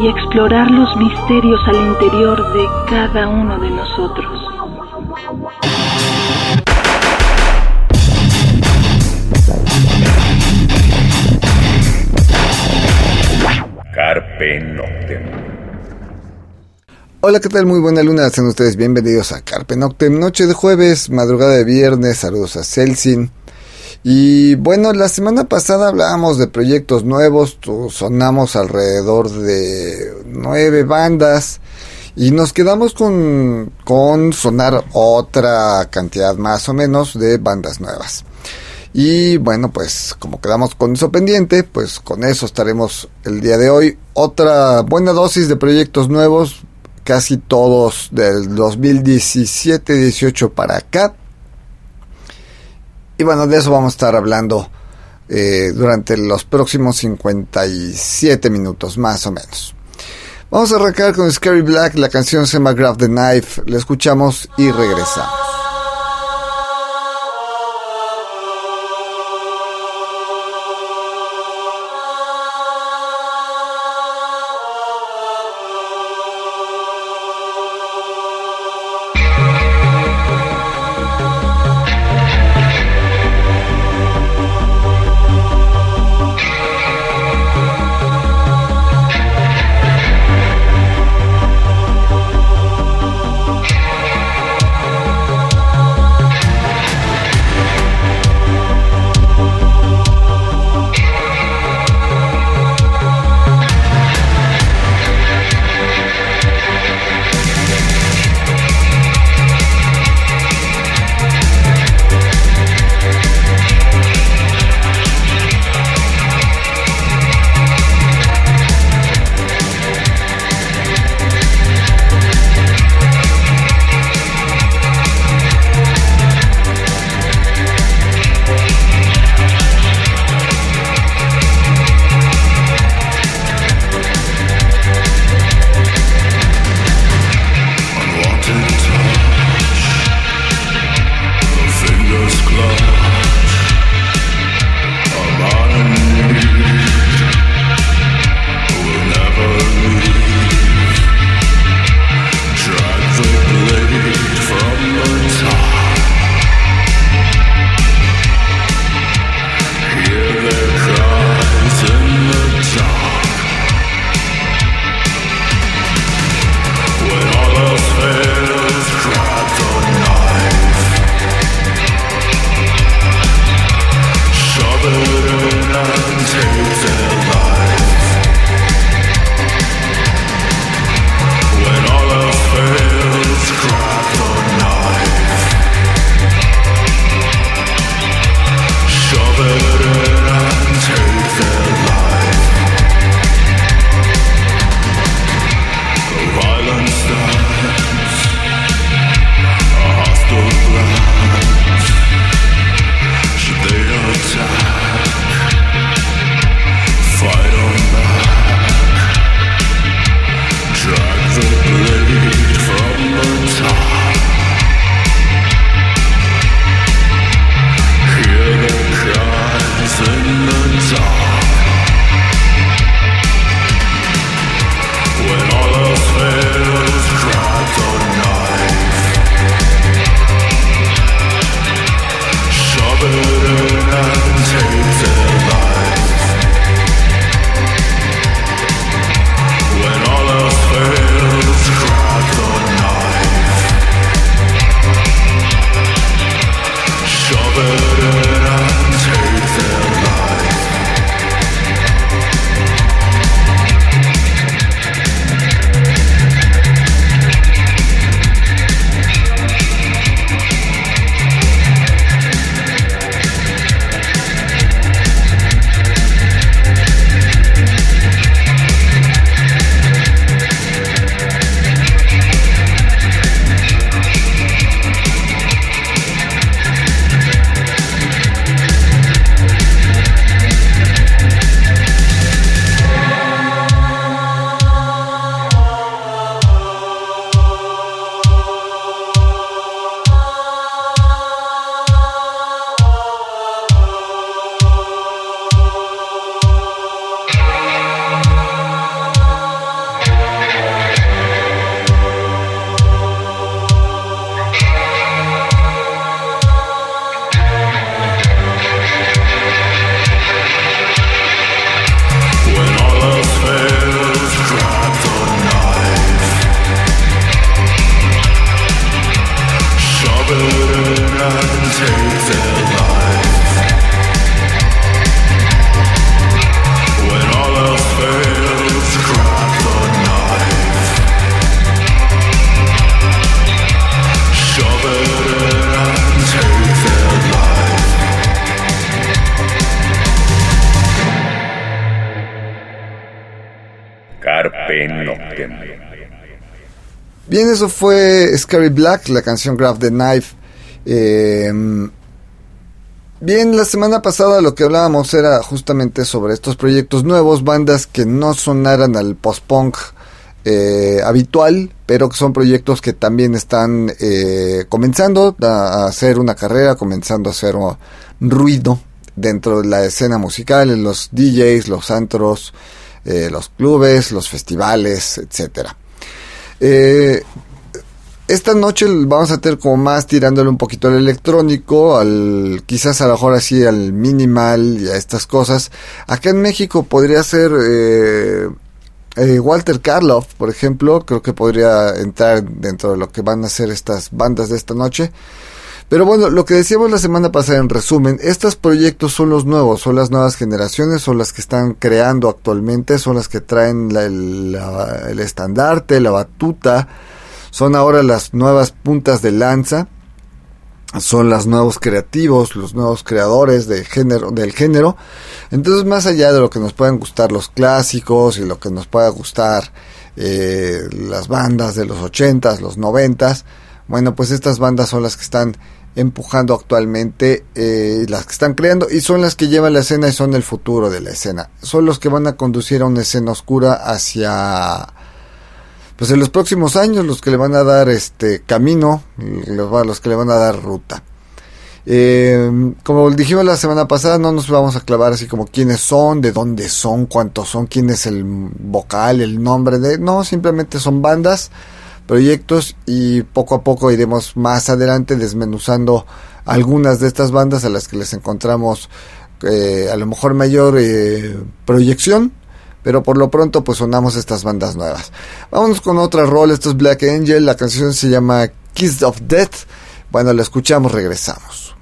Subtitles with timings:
[0.00, 4.26] y explorar los misterios al interior de cada uno de nosotros.
[13.92, 15.22] Carpe Noctem.
[17.20, 17.66] Hola, ¿qué tal?
[17.66, 22.18] Muy buena luna, sean ustedes bienvenidos a Carpe Noctem, noche de jueves, madrugada de viernes,
[22.18, 23.32] saludos a Celsin.
[24.10, 27.58] Y bueno, la semana pasada hablábamos de proyectos nuevos,
[27.90, 31.60] sonamos alrededor de nueve bandas
[32.16, 38.24] y nos quedamos con, con sonar otra cantidad más o menos de bandas nuevas.
[38.94, 43.68] Y bueno, pues como quedamos con eso pendiente, pues con eso estaremos el día de
[43.68, 43.98] hoy.
[44.14, 46.62] Otra buena dosis de proyectos nuevos,
[47.04, 51.14] casi todos del 2017-18 para acá.
[53.18, 54.70] Y bueno, de eso vamos a estar hablando
[55.28, 59.74] eh, durante los próximos 57 minutos, más o menos.
[60.50, 64.48] Vamos a arrancar con Scary Black, la canción se llama Grab the Knife, la escuchamos
[64.56, 65.57] y regresamos.
[347.48, 350.36] Eso fue Scary Black, la canción Grab the Knife.
[350.84, 351.50] Eh,
[353.20, 358.04] bien, la semana pasada lo que hablábamos era justamente sobre estos proyectos nuevos, bandas que
[358.04, 359.76] no sonaran al post-punk
[360.44, 366.74] eh, habitual, pero que son proyectos que también están eh, comenzando a hacer una carrera,
[366.76, 367.54] comenzando a hacer
[368.20, 368.78] ruido
[369.16, 372.52] dentro de la escena musical, en los DJs, los antros,
[373.04, 375.76] eh, los clubes, los festivales, etcétera.
[376.60, 383.06] Esta noche vamos a tener como más tirándole un poquito al electrónico, al quizás a
[383.06, 385.70] lo mejor así al minimal y a estas cosas.
[386.06, 387.50] Acá en México podría ser
[389.16, 393.48] eh, Walter Karloff, por ejemplo, creo que podría entrar dentro de lo que van a
[393.48, 395.10] ser estas bandas de esta noche.
[395.88, 399.80] Pero bueno, lo que decíamos la semana pasada en resumen, estos proyectos son los nuevos,
[399.80, 404.58] son las nuevas generaciones, son las que están creando actualmente, son las que traen el,
[405.08, 406.88] el estandarte, la batuta,
[407.50, 409.88] son ahora las nuevas puntas de lanza
[410.98, 414.96] son los nuevos creativos, los nuevos creadores de género, del género.
[415.50, 418.86] Entonces, más allá de lo que nos puedan gustar los clásicos y lo que nos
[418.86, 419.70] pueda gustar
[420.16, 423.44] eh, las bandas de los ochentas, los noventas,
[423.86, 425.56] bueno, pues estas bandas son las que están
[425.98, 430.12] empujando actualmente, eh, las que están creando y son las que llevan la escena y
[430.12, 431.50] son el futuro de la escena.
[431.60, 434.86] Son los que van a conducir a una escena oscura hacia
[435.96, 439.02] pues en los próximos años los que le van a dar este camino,
[439.48, 441.02] los, que le van a dar ruta.
[441.84, 446.20] Eh, como dijimos la semana pasada, no nos vamos a clavar así como quiénes son,
[446.20, 449.98] de dónde son, cuántos son, quién es el vocal, el nombre de...
[449.98, 451.50] No, simplemente son bandas,
[452.08, 456.06] proyectos y poco a poco iremos más adelante desmenuzando
[456.46, 458.88] algunas de estas bandas a las que les encontramos
[459.42, 462.32] eh, a lo mejor mayor eh, proyección
[462.82, 465.12] pero por lo pronto pues sonamos estas bandas nuevas.
[465.50, 469.66] Vámonos con otra rol, esto es Black Angel, la canción se llama Kiss of Death.
[470.10, 471.77] Bueno, la escuchamos, regresamos.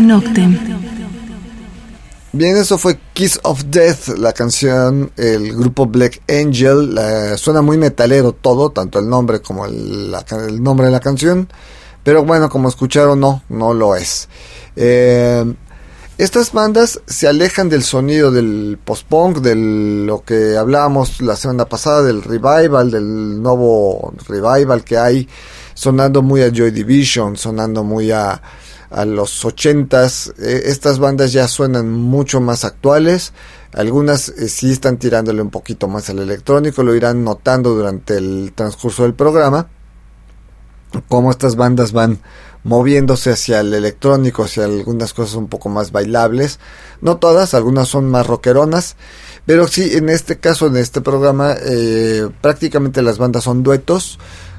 [0.00, 0.58] Noctem.
[2.32, 6.98] Bien, eso fue Kiss of Death, la canción, el grupo Black Angel.
[7.36, 10.10] suena muy metalero todo, tanto el nombre como el,
[10.60, 11.48] nombre de la canción.
[12.02, 14.28] Pero bueno, como escucharon, no, no lo es.
[14.74, 15.44] Eh,
[16.16, 22.02] estas bandas se alejan del sonido del post-punk, de lo que hablábamos la semana pasada,
[22.02, 25.28] del revival, del nuevo revival que hay,
[25.74, 28.40] sonando muy a Joy Division, sonando muy a
[28.90, 30.32] a los ochentas.
[30.38, 33.32] Eh, estas bandas ya suenan mucho más actuales.
[33.72, 38.52] Algunas eh, sí están tirándole un poquito más al electrónico, lo irán notando durante el
[38.54, 39.68] transcurso del programa.
[41.08, 42.20] Cómo estas bandas van
[42.62, 46.58] moviéndose hacia el electrónico, hacia algunas cosas un poco más bailables.
[47.00, 48.96] No todas, algunas son más rockeronas.
[49.46, 54.18] Pero sí, en este caso, en este programa, eh, prácticamente las bandas son duetos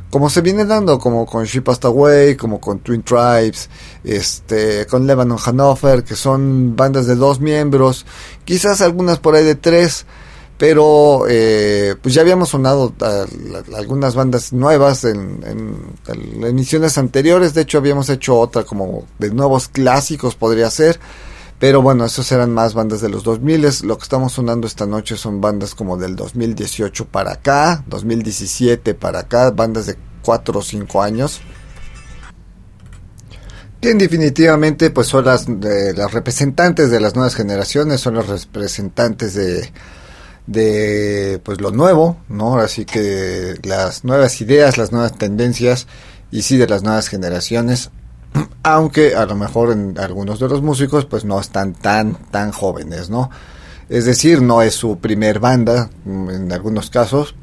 [0.09, 3.69] como se viene dando, como con She Passed Away, como con Twin Tribes,
[4.03, 8.05] este, con Lebanon Hanover, que son bandas de dos miembros,
[8.45, 10.05] quizás algunas por ahí de tres,
[10.57, 12.93] pero eh, pues ya habíamos sonado
[13.75, 19.67] algunas bandas nuevas en, en, emisiones anteriores, de hecho habíamos hecho otra como de nuevos
[19.67, 20.99] clásicos podría ser,
[21.59, 23.67] pero bueno, esos eran más bandas de los 2000.
[23.83, 29.19] Lo que estamos sonando esta noche son bandas como del 2018 para acá, 2017 para
[29.19, 31.39] acá, bandas de 4 o 5 años.
[33.79, 39.33] Que definitivamente pues son las, de, las representantes de las nuevas generaciones, son los representantes
[39.35, 39.71] de,
[40.47, 42.57] de pues lo nuevo, ¿no?
[42.57, 45.87] Así que las nuevas ideas, las nuevas tendencias
[46.31, 47.91] y sí de las nuevas generaciones
[48.63, 53.09] aunque a lo mejor en algunos de los músicos pues no están tan tan jóvenes,
[53.09, 53.29] ¿no?
[53.89, 57.35] Es decir, no es su primer banda, mm, en algunos casos,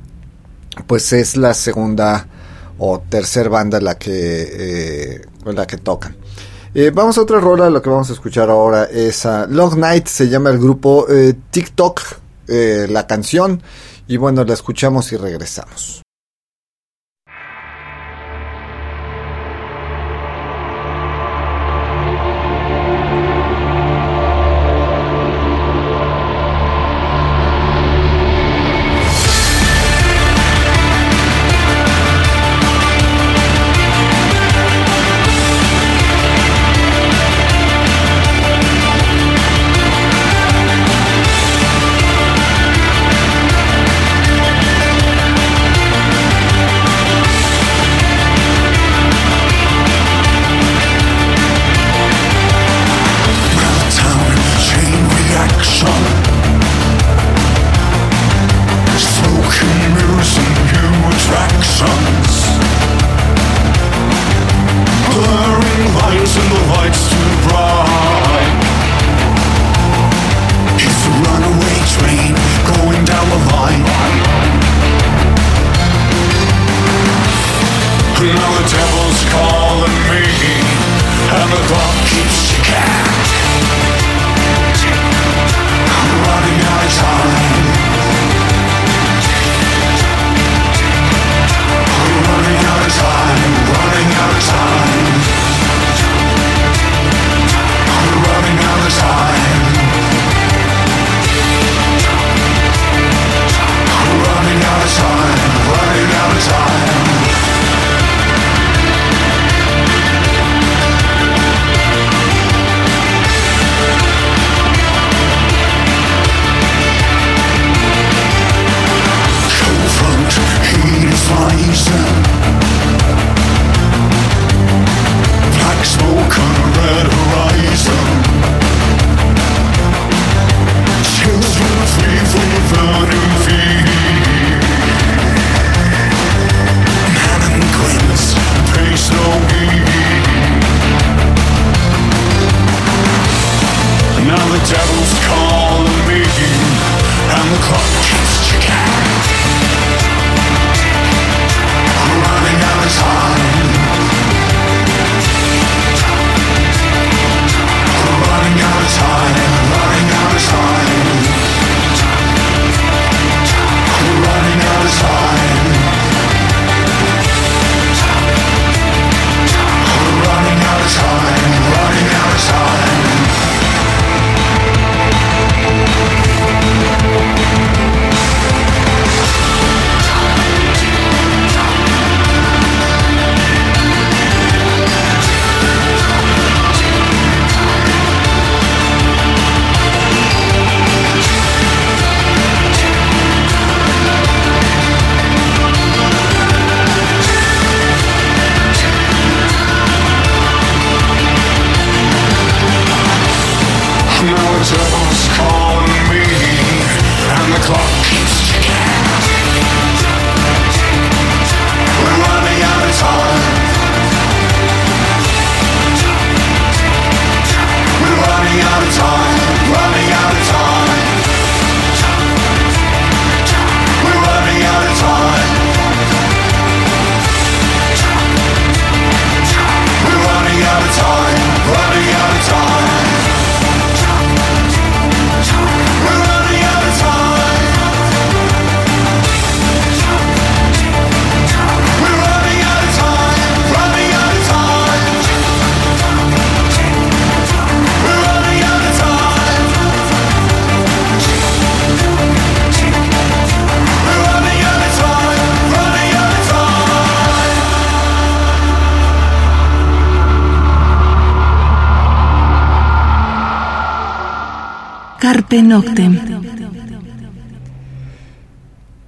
[0.87, 2.27] pues es la segunda
[2.79, 6.17] o tercer banda la que eh, la que tocan.
[6.75, 10.29] Eh, vamos a otra rola, lo que vamos a escuchar ahora es Long Night, se
[10.29, 12.01] llama el grupo eh, TikTok,
[12.49, 13.63] la canción,
[14.09, 16.02] y bueno, la escuchamos y regresamos.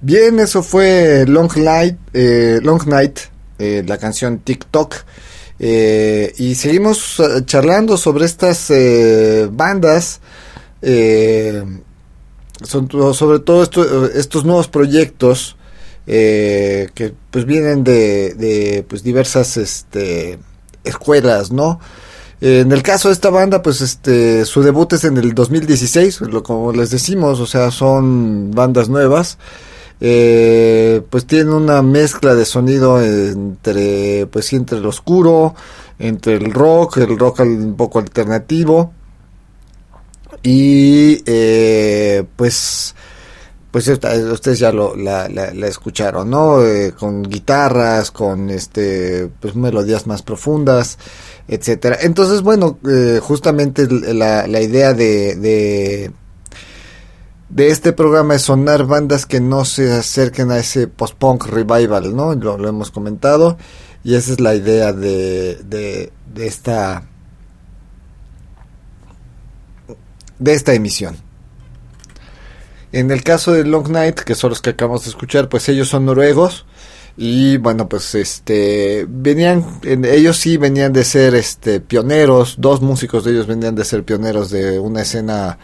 [0.01, 3.19] Bien, eso fue Long Night, eh, Long Night
[3.59, 4.95] eh, la canción TikTok.
[5.57, 8.71] Eh, y seguimos charlando sobre estas
[9.51, 10.19] bandas,
[12.63, 13.63] sobre todo
[14.13, 15.55] estos nuevos proyectos
[16.05, 20.39] que pues vienen de, de pues diversas este,
[20.83, 21.79] escuelas, ¿no?
[22.41, 26.43] En el caso de esta banda, pues este, su debut es en el 2016, lo,
[26.43, 29.37] como les decimos, o sea, son bandas nuevas.
[30.01, 35.55] Eh, pues tienen una mezcla de sonido entre, pues entre el oscuro,
[35.99, 38.91] entre el rock, el rock un poco alternativo.
[40.43, 42.94] Y eh, pues
[43.75, 45.25] pues ustedes ya lo, la,
[45.67, 46.63] escucharon, ¿no?
[46.63, 50.97] Eh, con guitarras, con este, pues melodías más profundas,
[51.49, 51.97] etcétera.
[51.99, 55.35] Entonces, bueno, eh, justamente la, idea de,
[57.49, 62.33] de, este programa es sonar bandas que no se acerquen a ese post-punk revival, ¿no?
[62.33, 63.57] Lo, lo, hemos comentado,
[64.05, 67.03] y esa es la idea de, de, de esta
[70.39, 71.24] de esta emisión.
[72.95, 75.89] En el caso de Long Night, que son los que acabamos de escuchar, pues ellos
[75.89, 76.65] son noruegos.
[77.17, 83.31] Y bueno, pues este venían ellos sí venían de ser este pioneros, dos músicos de
[83.31, 85.57] ellos venían de ser pioneros de una escena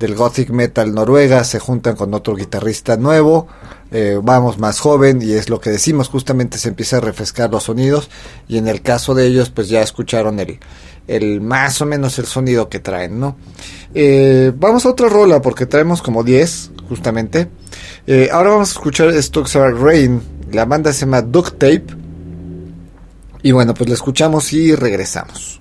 [0.00, 3.46] del gothic metal noruega, se juntan con otro guitarrista nuevo,
[3.92, 7.64] eh, vamos más joven y es lo que decimos, justamente se empieza a refrescar los
[7.64, 8.10] sonidos
[8.48, 10.58] y en el caso de ellos pues ya escucharon el,
[11.06, 13.36] el más o menos el sonido que traen, ¿no?
[13.94, 17.48] Eh, vamos a otra rola porque traemos como 10 justamente.
[18.06, 21.84] Eh, ahora vamos a escuchar Stocks Rain, la banda se llama Duct Tape.
[23.42, 25.59] Y bueno, pues la escuchamos y regresamos.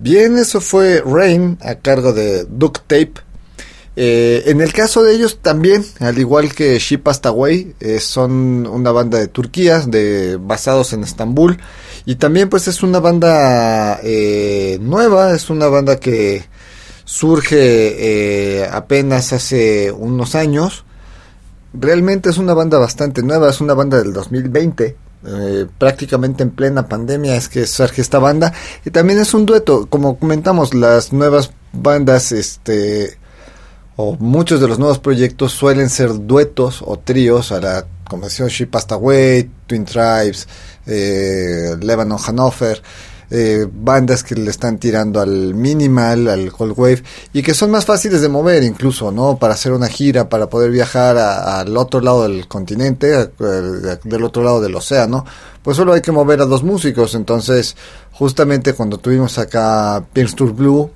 [0.00, 3.14] Bien, eso fue Rain a cargo de Duct Tape.
[3.96, 8.90] Eh, en el caso de ellos también, al igual que She Away, eh, son una
[8.90, 11.58] banda de Turquía, de, basados en Estambul.
[12.04, 16.44] Y también pues es una banda eh, nueva, es una banda que
[17.04, 20.84] surge apenas hace unos años.
[21.72, 24.96] Realmente es una banda bastante nueva, es una banda del 2020.
[25.26, 28.52] Eh, prácticamente en plena pandemia es que surge esta banda.
[28.84, 33.18] Y también es un dueto como comentamos las nuevas bandas este
[33.96, 38.66] o muchos de los nuevos proyectos suelen ser duetos o tríos a la convención She
[38.66, 40.48] Passed Away, Twin Tribes,
[40.86, 42.82] eh, Lebanon Hanover
[43.36, 47.84] eh, bandas que le están tirando al minimal, al cold wave y que son más
[47.84, 49.38] fáciles de mover incluso, ¿no?
[49.38, 54.60] Para hacer una gira, para poder viajar al otro lado del continente, del otro lado
[54.60, 55.24] del océano,
[55.64, 57.16] pues solo hay que mover a dos músicos.
[57.16, 57.74] Entonces,
[58.12, 60.90] justamente cuando tuvimos acá Pink Tour Blue,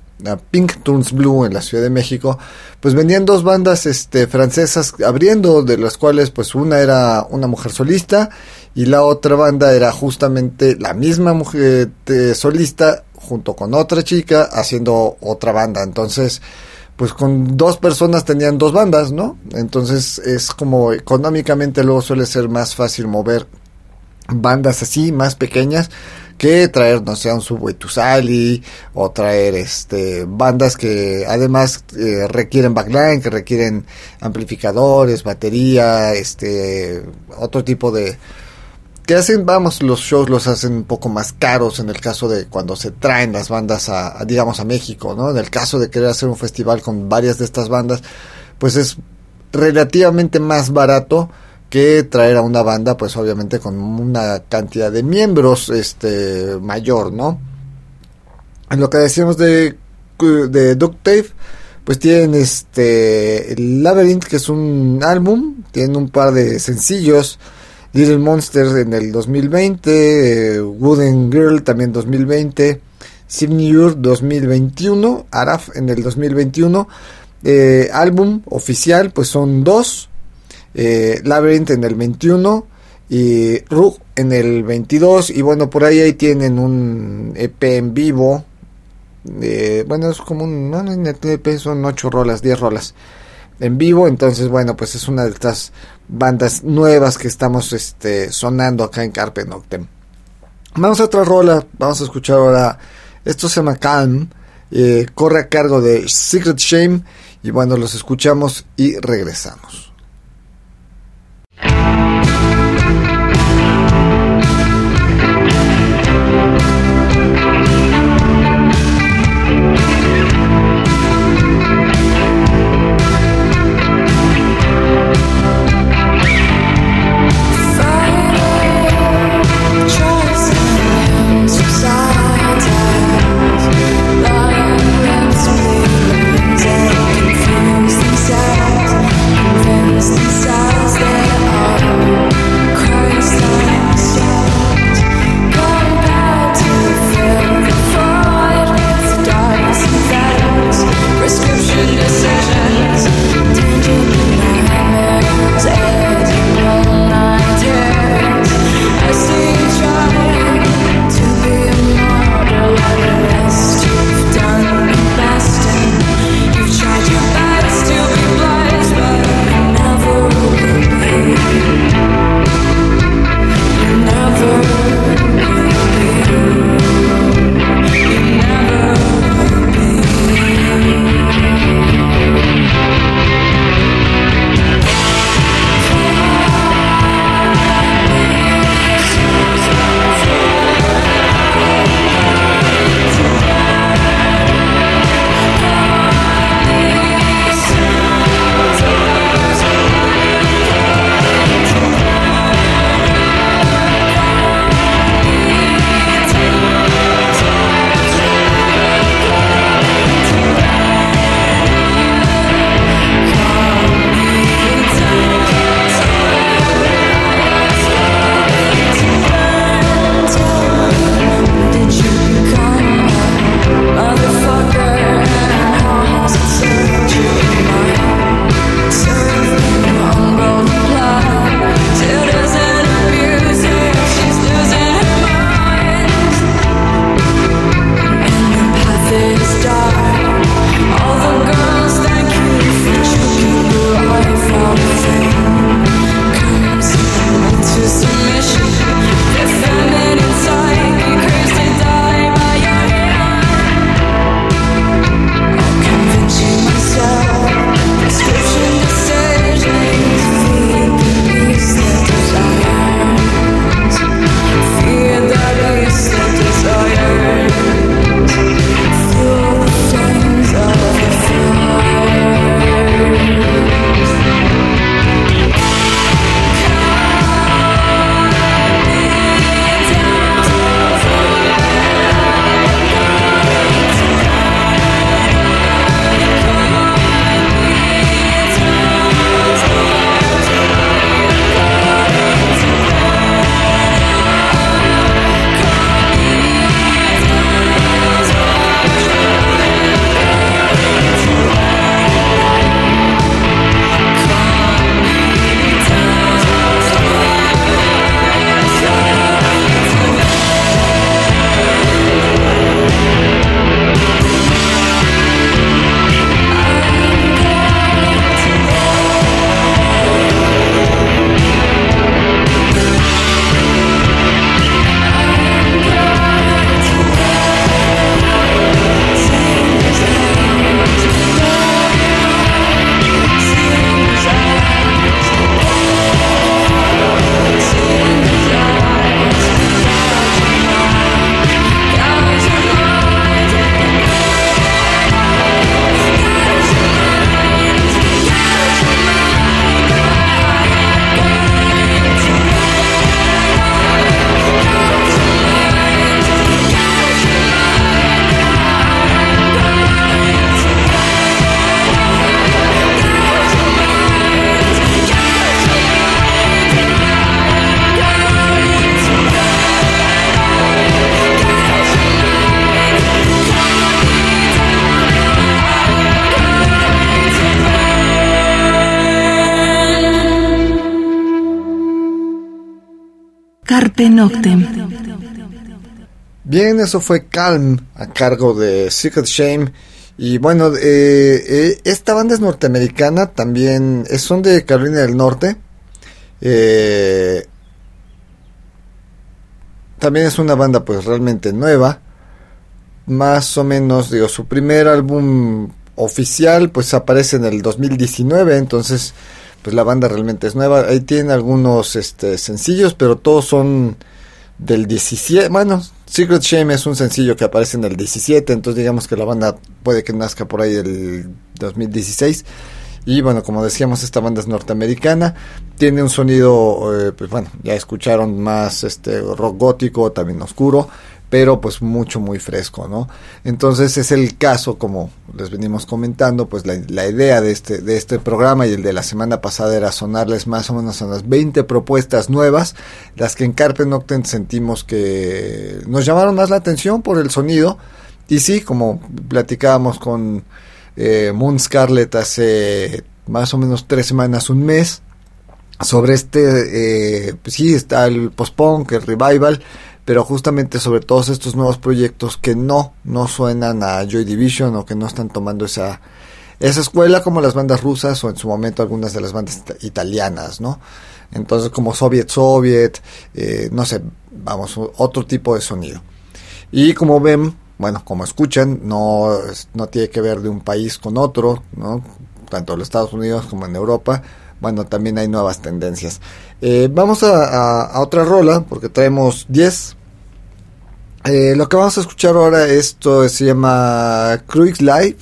[0.51, 2.37] Pink Turns Blue en la Ciudad de México,
[2.79, 7.71] pues venían dos bandas este, francesas abriendo, de las cuales pues una era una mujer
[7.71, 8.29] solista
[8.75, 11.91] y la otra banda era justamente la misma mujer
[12.33, 15.83] solista junto con otra chica haciendo otra banda.
[15.83, 16.41] Entonces,
[16.95, 19.37] pues con dos personas tenían dos bandas, ¿no?
[19.53, 23.47] Entonces es como económicamente luego suele ser más fácil mover
[24.27, 25.89] bandas así, más pequeñas,
[26.39, 28.63] que traer, no sé, un Subway to Sally
[28.95, 33.85] o traer este bandas que además eh, requieren backline, que requieren
[34.21, 37.03] amplificadores, batería, este
[37.37, 38.17] otro tipo de
[39.05, 42.45] que hacen, vamos, los shows los hacen un poco más caros en el caso de
[42.45, 45.31] cuando se traen las bandas a, digamos, a México, ¿no?
[45.31, 48.01] En el caso de querer hacer un festival con varias de estas bandas,
[48.59, 48.97] pues es
[49.51, 51.29] relativamente más barato
[51.69, 57.39] que traer a una banda, pues obviamente con una cantidad de miembros, este, mayor, ¿no?
[58.69, 59.77] En lo que decíamos de,
[60.19, 61.27] de Duct Tape,
[61.83, 67.39] pues tienen este, Labyrinth, que es un álbum, tienen un par de sencillos,
[67.93, 72.81] Little Monster en el 2020, eh, Wooden Girl también 2020,
[73.27, 76.87] Signature 2021, Araf en el 2021.
[77.43, 80.08] Eh, álbum oficial, pues son dos,
[80.81, 82.65] eh, Labyrinth en el 21
[83.09, 85.29] y Rug en el 22.
[85.31, 88.45] Y bueno, por ahí, ahí tienen un EP en vivo.
[89.25, 90.71] bueno, es como un.
[90.71, 92.95] No, en el EP son 8 rolas, 10 rolas
[93.59, 94.07] en vivo.
[94.07, 95.73] Entonces, bueno, pues es una de estas
[96.07, 99.85] bandas nuevas que estamos este, sonando acá en Carpe Noctem.
[100.75, 102.79] Vamos a otra rola, vamos a escuchar ahora.
[103.25, 104.29] Esto se llama Calm,
[104.71, 107.01] eh, corre a cargo de Secret Shame.
[107.43, 109.88] Y bueno, los escuchamos y regresamos.
[111.61, 112.48] Carpe
[386.45, 389.73] Bien, eso fue Calm a cargo de Secret Shame.
[390.17, 395.57] Y bueno, eh, eh, esta banda es norteamericana, también son de Carolina del Norte.
[396.41, 397.45] Eh,
[399.97, 401.99] también es una banda pues realmente nueva.
[403.05, 409.13] Más o menos, digo, su primer álbum oficial pues aparece en el 2019, entonces
[409.69, 410.85] pues la banda realmente es nueva.
[410.87, 413.97] Ahí tiene algunos este, sencillos, pero todos son
[414.57, 415.49] del 17.
[415.49, 419.25] Bueno, Secret Shame es un sencillo que aparece en el 17, entonces digamos que la
[419.25, 421.29] banda puede que nazca por ahí el
[421.59, 422.45] 2016.
[423.05, 425.35] Y bueno, como decíamos, esta banda es norteamericana,
[425.77, 430.89] tiene un sonido, eh, pues bueno, ya escucharon más este rock gótico, también oscuro,
[431.29, 433.07] pero pues mucho, muy fresco, ¿no?
[433.43, 438.19] Entonces es el caso, como les venimos comentando, pues la, idea de este, de este
[438.19, 441.63] programa y el de la semana pasada era sonarles más o menos a unas 20
[441.65, 442.75] propuestas nuevas,
[443.15, 447.77] las que en Carpe Noctem sentimos que nos llamaron más la atención por el sonido,
[448.27, 450.43] y sí, como platicábamos con
[450.95, 455.01] eh, Moon Scarlet hace más o menos tres semanas, un mes,
[455.81, 459.61] sobre este, eh, pues sí, está el post-punk, el revival,
[460.05, 464.85] pero justamente sobre todos estos nuevos proyectos que no, no suenan a Joy Division o
[464.85, 466.01] que no están tomando esa,
[466.59, 470.61] esa escuela como las bandas rusas o en su momento algunas de las bandas italianas,
[470.61, 470.79] ¿no?
[471.31, 473.01] Entonces como Soviet Soviet,
[473.33, 476.01] eh, no sé, vamos, otro tipo de sonido.
[476.71, 479.29] Y como ven, bueno, como escuchan, no,
[479.73, 482.03] no tiene que ver de un país con otro, ¿no?
[482.49, 484.23] Tanto en los Estados Unidos como en Europa,
[484.59, 486.19] bueno, también hay nuevas tendencias.
[486.61, 489.95] Eh, vamos a, otra rola, porque traemos 10
[491.25, 495.17] eh, lo que vamos a escuchar ahora, esto se llama Cruix Live.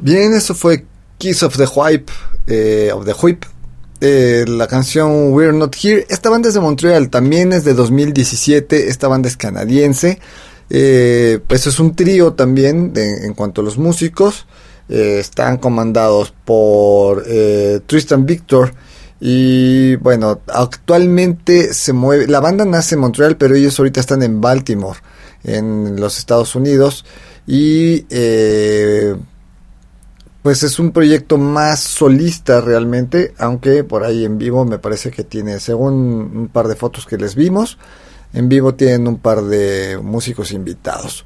[0.00, 0.84] Bien, eso fue
[1.18, 2.10] Kiss of the Whip,
[2.48, 3.44] eh, of the Whip,
[4.00, 6.04] eh, la canción We're Not Here.
[6.08, 10.18] Esta banda es de Montreal, también es de 2017, esta banda es canadiense.
[10.70, 14.46] Eh, pues es un trío también en cuanto a los músicos.
[14.88, 17.24] están comandados por
[17.86, 18.74] Tristan Victor.
[19.20, 22.26] Y bueno, actualmente se mueve.
[22.26, 24.98] La banda nace en Montreal, pero ellos ahorita están en Baltimore,
[25.44, 27.04] en los Estados Unidos.
[27.46, 28.06] Y
[30.42, 35.22] pues es un proyecto más solista realmente, aunque por ahí en vivo me parece que
[35.22, 37.78] tiene, según un par de fotos que les vimos,
[38.32, 41.24] en vivo tienen un par de músicos invitados.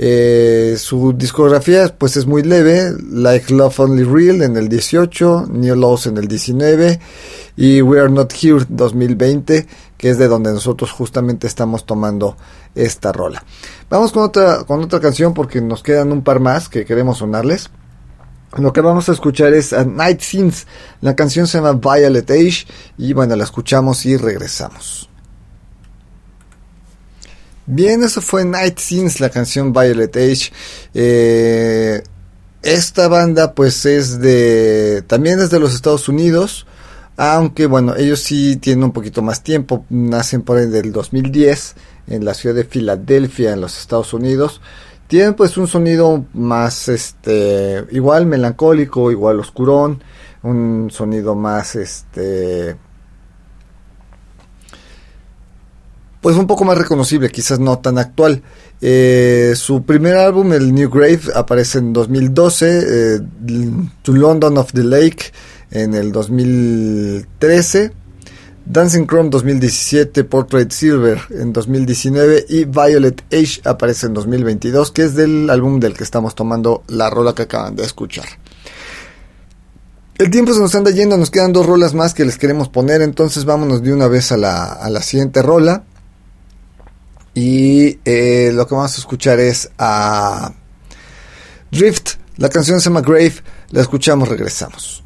[0.00, 5.74] Eh, su discografía pues es muy leve, Like Love Only Real en el 18, New
[5.74, 7.00] Laws en el 19
[7.56, 12.36] y We Are Not Here 2020, que es de donde nosotros justamente estamos tomando
[12.76, 13.44] esta rola.
[13.90, 17.70] Vamos con otra, con otra canción porque nos quedan un par más que queremos sonarles.
[18.56, 20.68] Lo que vamos a escuchar es Night Scenes.
[21.00, 25.08] La canción se llama Violet Age y bueno, la escuchamos y regresamos.
[27.70, 30.50] Bien, eso fue Night Scenes, la canción Violet Age.
[30.94, 32.02] Eh,
[32.62, 35.04] esta banda pues es de...
[35.06, 36.66] también es de los Estados Unidos.
[37.18, 39.84] Aunque bueno, ellos sí tienen un poquito más tiempo.
[39.90, 41.74] Nacen por ahí del 2010
[42.06, 44.62] en la ciudad de Filadelfia, en los Estados Unidos.
[45.06, 50.02] Tienen pues un sonido más, este, igual melancólico, igual oscurón,
[50.42, 52.76] un sonido más, este,
[56.20, 58.42] pues un poco más reconocible, quizás no tan actual.
[58.80, 63.20] Eh, su primer álbum, el New Grave, aparece en 2012, eh,
[64.02, 65.32] To London of the Lake
[65.70, 67.92] en el 2013.
[68.70, 75.14] Dancing Chrome 2017, Portrait Silver en 2019 y Violet Age aparece en 2022, que es
[75.14, 78.26] del álbum del que estamos tomando la rola que acaban de escuchar.
[80.18, 83.00] El tiempo se nos anda yendo, nos quedan dos rolas más que les queremos poner,
[83.02, 85.84] entonces vámonos de una vez a la, siguiente rola.
[87.40, 90.52] Y eh, lo que vamos a escuchar es a
[91.70, 93.34] Drift, la canción se llama Grave,
[93.70, 95.04] la escuchamos, regresamos.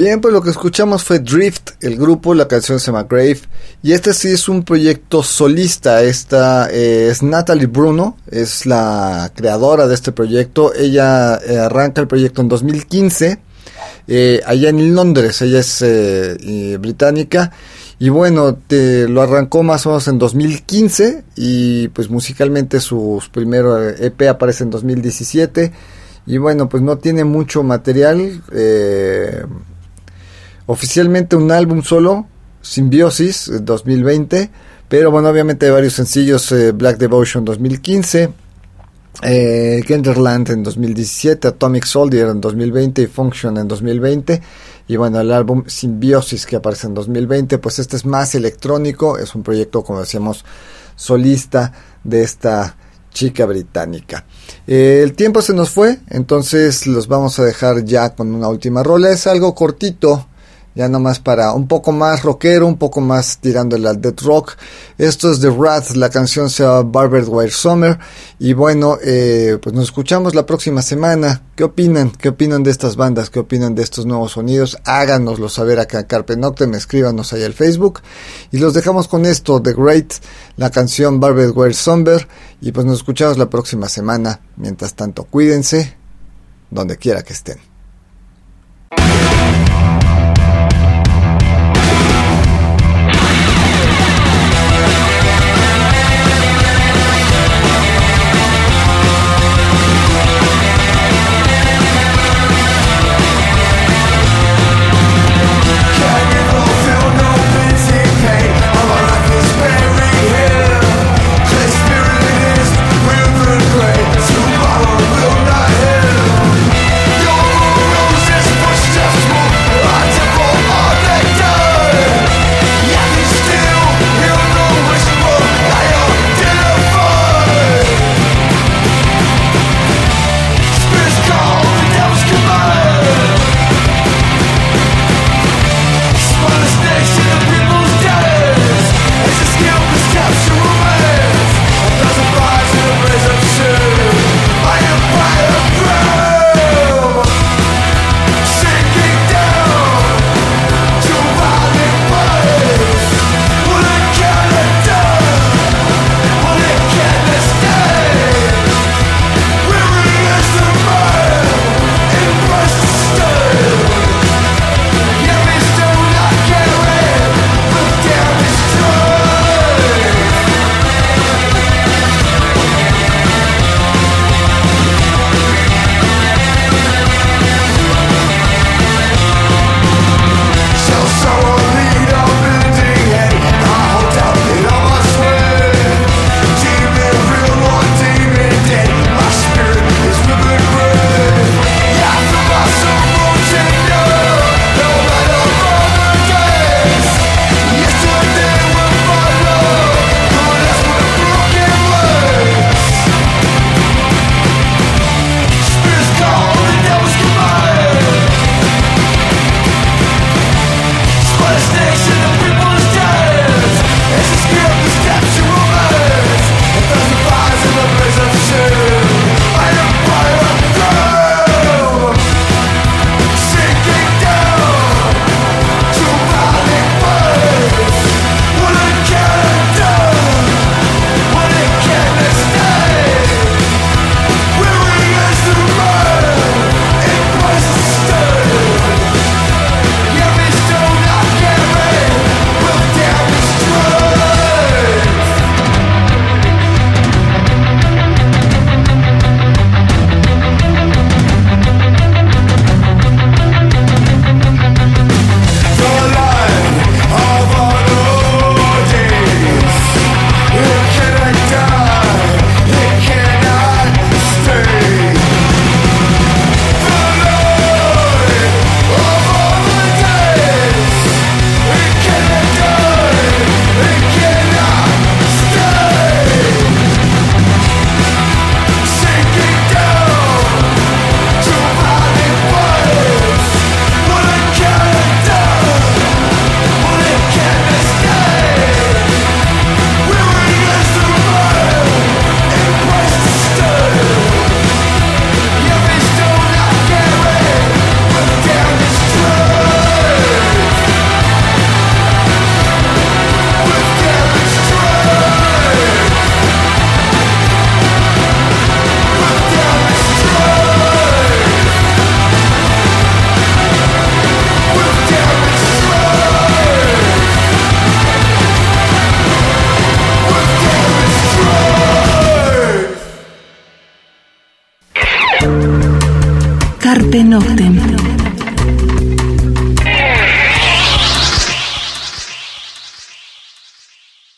[0.00, 3.40] Bien, pues lo que escuchamos fue Drift, el grupo, la canción se llama Grave.
[3.82, 6.02] Y este sí es un proyecto solista.
[6.02, 10.72] Esta eh, es Natalie Bruno, es la creadora de este proyecto.
[10.74, 13.40] Ella eh, arranca el proyecto en 2015,
[14.08, 15.42] eh, allá en Londres.
[15.42, 15.84] Ella es
[16.80, 17.52] británica.
[17.98, 21.24] Y bueno, te, lo arrancó más o menos en 2015.
[21.36, 25.72] Y pues musicalmente su primero EP aparece en 2017.
[26.26, 28.42] Y bueno, pues no tiene mucho material.
[28.50, 29.44] Eh,
[30.70, 32.28] oficialmente un álbum solo,
[32.62, 34.50] Symbiosis 2020,
[34.88, 38.32] pero bueno, obviamente hay varios sencillos, eh, Black Devotion 2015,
[39.22, 44.40] eh, Genderland en 2017, Atomic Soldier en 2020 y Function en 2020.
[44.86, 49.34] Y bueno, el álbum Symbiosis que aparece en 2020, pues este es más electrónico, es
[49.34, 50.44] un proyecto, como decíamos,
[50.94, 51.72] solista
[52.04, 52.76] de esta
[53.12, 54.24] chica británica.
[54.68, 58.84] Eh, el tiempo se nos fue, entonces los vamos a dejar ya con una última
[58.84, 59.10] rola.
[59.10, 60.28] Es algo cortito,
[60.74, 64.56] ya nomás para un poco más rockero, un poco más tirándole al death rock.
[64.98, 67.98] Esto es The Wrath, la canción se llama Barbed Wire Summer.
[68.38, 71.42] Y bueno, eh, pues nos escuchamos la próxima semana.
[71.56, 72.10] ¿Qué opinan?
[72.10, 73.30] ¿Qué opinan de estas bandas?
[73.30, 74.78] ¿Qué opinan de estos nuevos sonidos?
[74.84, 78.00] Háganoslo saber acá en Carpe Noctem, escríbanos ahí al Facebook.
[78.52, 80.14] Y los dejamos con esto, The Great,
[80.56, 82.28] la canción Barbed Wire Summer.
[82.60, 84.40] Y pues nos escuchamos la próxima semana.
[84.56, 85.96] Mientras tanto, cuídense,
[86.70, 87.58] donde quiera que estén.